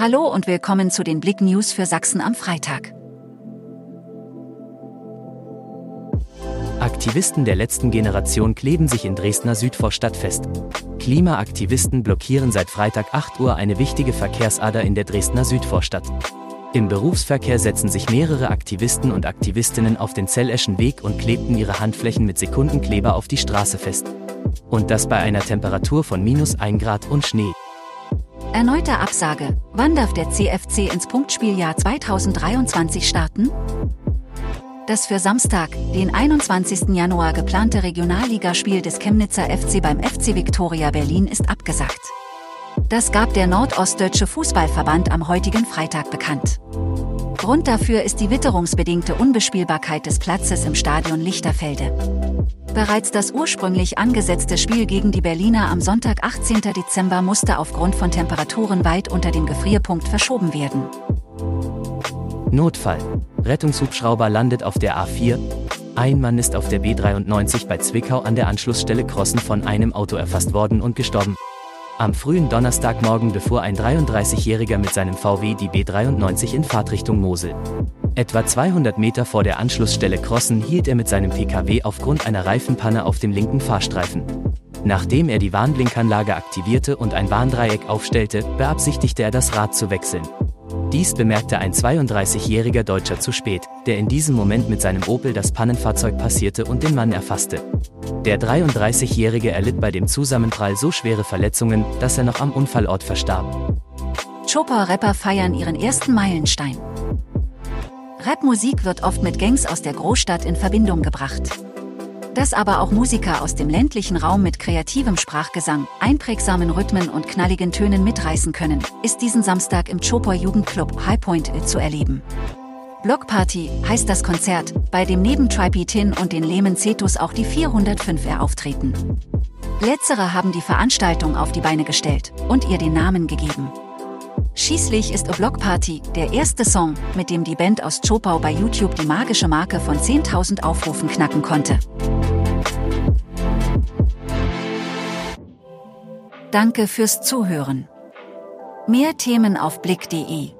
Hallo 0.00 0.32
und 0.32 0.46
willkommen 0.46 0.92
zu 0.92 1.02
den 1.02 1.18
Blick 1.18 1.40
News 1.40 1.72
für 1.72 1.84
Sachsen 1.84 2.20
am 2.20 2.36
Freitag. 2.36 2.94
Aktivisten 6.78 7.44
der 7.44 7.56
letzten 7.56 7.90
Generation 7.90 8.54
kleben 8.54 8.86
sich 8.86 9.04
in 9.04 9.16
Dresdner 9.16 9.56
Südvorstadt 9.56 10.16
fest. 10.16 10.44
Klimaaktivisten 11.00 12.04
blockieren 12.04 12.52
seit 12.52 12.70
Freitag 12.70 13.12
8 13.12 13.40
Uhr 13.40 13.56
eine 13.56 13.80
wichtige 13.80 14.12
Verkehrsader 14.12 14.82
in 14.82 14.94
der 14.94 15.02
Dresdner 15.02 15.44
Südvorstadt. 15.44 16.04
Im 16.74 16.86
Berufsverkehr 16.86 17.58
setzen 17.58 17.88
sich 17.88 18.08
mehrere 18.08 18.50
Aktivisten 18.50 19.10
und 19.10 19.26
Aktivistinnen 19.26 19.96
auf 19.96 20.14
den 20.14 20.28
Zelleschen 20.28 20.78
Weg 20.78 21.02
und 21.02 21.18
klebten 21.18 21.58
ihre 21.58 21.80
Handflächen 21.80 22.24
mit 22.24 22.38
Sekundenkleber 22.38 23.16
auf 23.16 23.26
die 23.26 23.36
Straße 23.36 23.78
fest. 23.78 24.06
Und 24.70 24.92
das 24.92 25.08
bei 25.08 25.16
einer 25.16 25.40
Temperatur 25.40 26.04
von 26.04 26.22
minus 26.22 26.54
1 26.54 26.80
Grad 26.80 27.10
und 27.10 27.26
Schnee. 27.26 27.50
Erneute 28.52 28.98
Absage. 28.98 29.56
Wann 29.72 29.94
darf 29.94 30.14
der 30.14 30.30
CFC 30.30 30.92
ins 30.92 31.06
Punktspieljahr 31.06 31.76
2023 31.76 33.06
starten? 33.08 33.50
Das 34.86 35.06
für 35.06 35.18
Samstag, 35.18 35.70
den 35.94 36.14
21. 36.14 36.88
Januar 36.94 37.34
geplante 37.34 37.82
Regionalligaspiel 37.82 38.80
des 38.80 38.98
Chemnitzer 38.98 39.44
FC 39.44 39.82
beim 39.82 40.02
FC 40.02 40.34
Viktoria 40.34 40.90
Berlin 40.90 41.26
ist 41.26 41.48
abgesagt. 41.48 42.00
Das 42.88 43.12
gab 43.12 43.34
der 43.34 43.46
Nordostdeutsche 43.46 44.26
Fußballverband 44.26 45.12
am 45.12 45.28
heutigen 45.28 45.66
Freitag 45.66 46.10
bekannt. 46.10 46.58
Grund 47.36 47.68
dafür 47.68 48.02
ist 48.02 48.20
die 48.20 48.30
witterungsbedingte 48.30 49.14
Unbespielbarkeit 49.14 50.06
des 50.06 50.18
Platzes 50.18 50.64
im 50.64 50.74
Stadion 50.74 51.20
Lichterfelde. 51.20 52.48
Bereits 52.78 53.10
das 53.10 53.32
ursprünglich 53.32 53.98
angesetzte 53.98 54.56
Spiel 54.56 54.86
gegen 54.86 55.10
die 55.10 55.20
Berliner 55.20 55.68
am 55.68 55.80
Sonntag 55.80 56.22
18. 56.22 56.60
Dezember 56.60 57.22
musste 57.22 57.58
aufgrund 57.58 57.96
von 57.96 58.12
Temperaturen 58.12 58.84
weit 58.84 59.10
unter 59.10 59.32
dem 59.32 59.46
Gefrierpunkt 59.46 60.06
verschoben 60.06 60.54
werden. 60.54 60.84
Notfall. 62.52 62.98
Rettungshubschrauber 63.42 64.30
landet 64.30 64.62
auf 64.62 64.78
der 64.78 64.96
A4. 64.96 65.40
Ein 65.96 66.20
Mann 66.20 66.38
ist 66.38 66.54
auf 66.54 66.68
der 66.68 66.80
B93 66.80 67.66
bei 67.66 67.78
Zwickau 67.78 68.20
an 68.20 68.36
der 68.36 68.46
Anschlussstelle 68.46 69.04
Crossen 69.04 69.40
von 69.40 69.66
einem 69.66 69.92
Auto 69.92 70.14
erfasst 70.14 70.52
worden 70.52 70.80
und 70.80 70.94
gestorben. 70.94 71.34
Am 71.98 72.14
frühen 72.14 72.48
Donnerstagmorgen 72.48 73.32
befuhr 73.32 73.60
ein 73.60 73.76
33-Jähriger 73.76 74.78
mit 74.78 74.94
seinem 74.94 75.14
VW 75.14 75.54
die 75.54 75.68
B93 75.68 76.54
in 76.54 76.62
Fahrtrichtung 76.62 77.20
Mosel. 77.20 77.56
Etwa 78.18 78.44
200 78.44 78.98
Meter 78.98 79.24
vor 79.24 79.44
der 79.44 79.60
Anschlussstelle 79.60 80.18
Crossen 80.18 80.60
hielt 80.60 80.88
er 80.88 80.96
mit 80.96 81.06
seinem 81.06 81.30
Pkw 81.30 81.84
aufgrund 81.84 82.26
einer 82.26 82.44
Reifenpanne 82.44 83.06
auf 83.06 83.20
dem 83.20 83.30
linken 83.30 83.60
Fahrstreifen. 83.60 84.24
Nachdem 84.82 85.28
er 85.28 85.38
die 85.38 85.52
Warnblinkanlage 85.52 86.34
aktivierte 86.34 86.96
und 86.96 87.14
ein 87.14 87.30
Warndreieck 87.30 87.88
aufstellte, 87.88 88.42
beabsichtigte 88.56 89.22
er 89.22 89.30
das 89.30 89.54
Rad 89.54 89.76
zu 89.76 89.90
wechseln. 89.90 90.26
Dies 90.92 91.14
bemerkte 91.14 91.60
ein 91.60 91.72
32-jähriger 91.72 92.82
Deutscher 92.82 93.20
zu 93.20 93.30
spät, 93.30 93.62
der 93.86 93.98
in 93.98 94.08
diesem 94.08 94.34
Moment 94.34 94.68
mit 94.68 94.82
seinem 94.82 95.04
Opel 95.06 95.32
das 95.32 95.52
Pannenfahrzeug 95.52 96.18
passierte 96.18 96.64
und 96.64 96.82
den 96.82 96.96
Mann 96.96 97.12
erfasste. 97.12 97.62
Der 98.24 98.40
33-jährige 98.40 99.52
erlitt 99.52 99.80
bei 99.80 99.92
dem 99.92 100.08
Zusammenprall 100.08 100.74
so 100.74 100.90
schwere 100.90 101.22
Verletzungen, 101.22 101.84
dass 102.00 102.18
er 102.18 102.24
noch 102.24 102.40
am 102.40 102.50
Unfallort 102.50 103.04
verstarb. 103.04 103.78
Chopper-Rapper 104.52 105.14
feiern 105.14 105.54
ihren 105.54 105.76
ersten 105.76 106.14
Meilenstein. 106.14 106.78
Rapmusik 108.20 108.84
wird 108.84 109.04
oft 109.04 109.22
mit 109.22 109.38
Gangs 109.38 109.64
aus 109.64 109.80
der 109.80 109.92
Großstadt 109.92 110.44
in 110.44 110.56
Verbindung 110.56 111.02
gebracht. 111.02 111.60
Dass 112.34 112.52
aber 112.52 112.80
auch 112.80 112.90
Musiker 112.90 113.42
aus 113.42 113.54
dem 113.54 113.68
ländlichen 113.68 114.16
Raum 114.16 114.42
mit 114.42 114.58
kreativem 114.58 115.16
Sprachgesang, 115.16 115.86
einprägsamen 116.00 116.70
Rhythmen 116.70 117.08
und 117.08 117.28
knalligen 117.28 117.70
Tönen 117.72 118.04
mitreißen 118.04 118.52
können, 118.52 118.80
ist 119.02 119.22
diesen 119.22 119.42
Samstag 119.42 119.88
im 119.88 120.00
Chopper 120.00 120.34
Jugendclub 120.34 121.06
Highpoint 121.06 121.52
zu 121.68 121.78
erleben. 121.78 122.22
Blockparty 123.04 123.70
heißt 123.88 124.08
das 124.08 124.24
Konzert, 124.24 124.74
bei 124.90 125.04
dem 125.04 125.22
neben 125.22 125.48
Tripe 125.48 125.86
Tin 125.86 126.12
und 126.12 126.32
den 126.32 126.42
Lehman 126.42 126.76
Cetus 126.76 127.16
auch 127.16 127.32
die 127.32 127.46
405er 127.46 128.40
auftreten. 128.40 128.94
Letztere 129.80 130.34
haben 130.34 130.50
die 130.50 130.60
Veranstaltung 130.60 131.36
auf 131.36 131.52
die 131.52 131.60
Beine 131.60 131.84
gestellt 131.84 132.32
und 132.48 132.68
ihr 132.68 132.78
den 132.78 132.92
Namen 132.92 133.28
gegeben. 133.28 133.70
Schließlich 134.58 135.14
ist 135.14 135.28
A 135.28 135.32
Block 135.32 135.60
Party 135.60 136.02
der 136.16 136.32
erste 136.32 136.64
Song, 136.64 136.94
mit 137.14 137.30
dem 137.30 137.44
die 137.44 137.54
Band 137.54 137.80
aus 137.84 138.00
Chopau 138.00 138.40
bei 138.40 138.50
YouTube 138.50 138.96
die 138.96 139.06
magische 139.06 139.46
Marke 139.46 139.78
von 139.78 139.96
10.000 139.96 140.64
Aufrufen 140.64 141.08
knacken 141.08 141.42
konnte. 141.42 141.78
Danke 146.50 146.88
fürs 146.88 147.20
Zuhören. 147.20 147.88
Mehr 148.88 149.16
Themen 149.16 149.56
auf 149.56 149.80
blick.de 149.80 150.57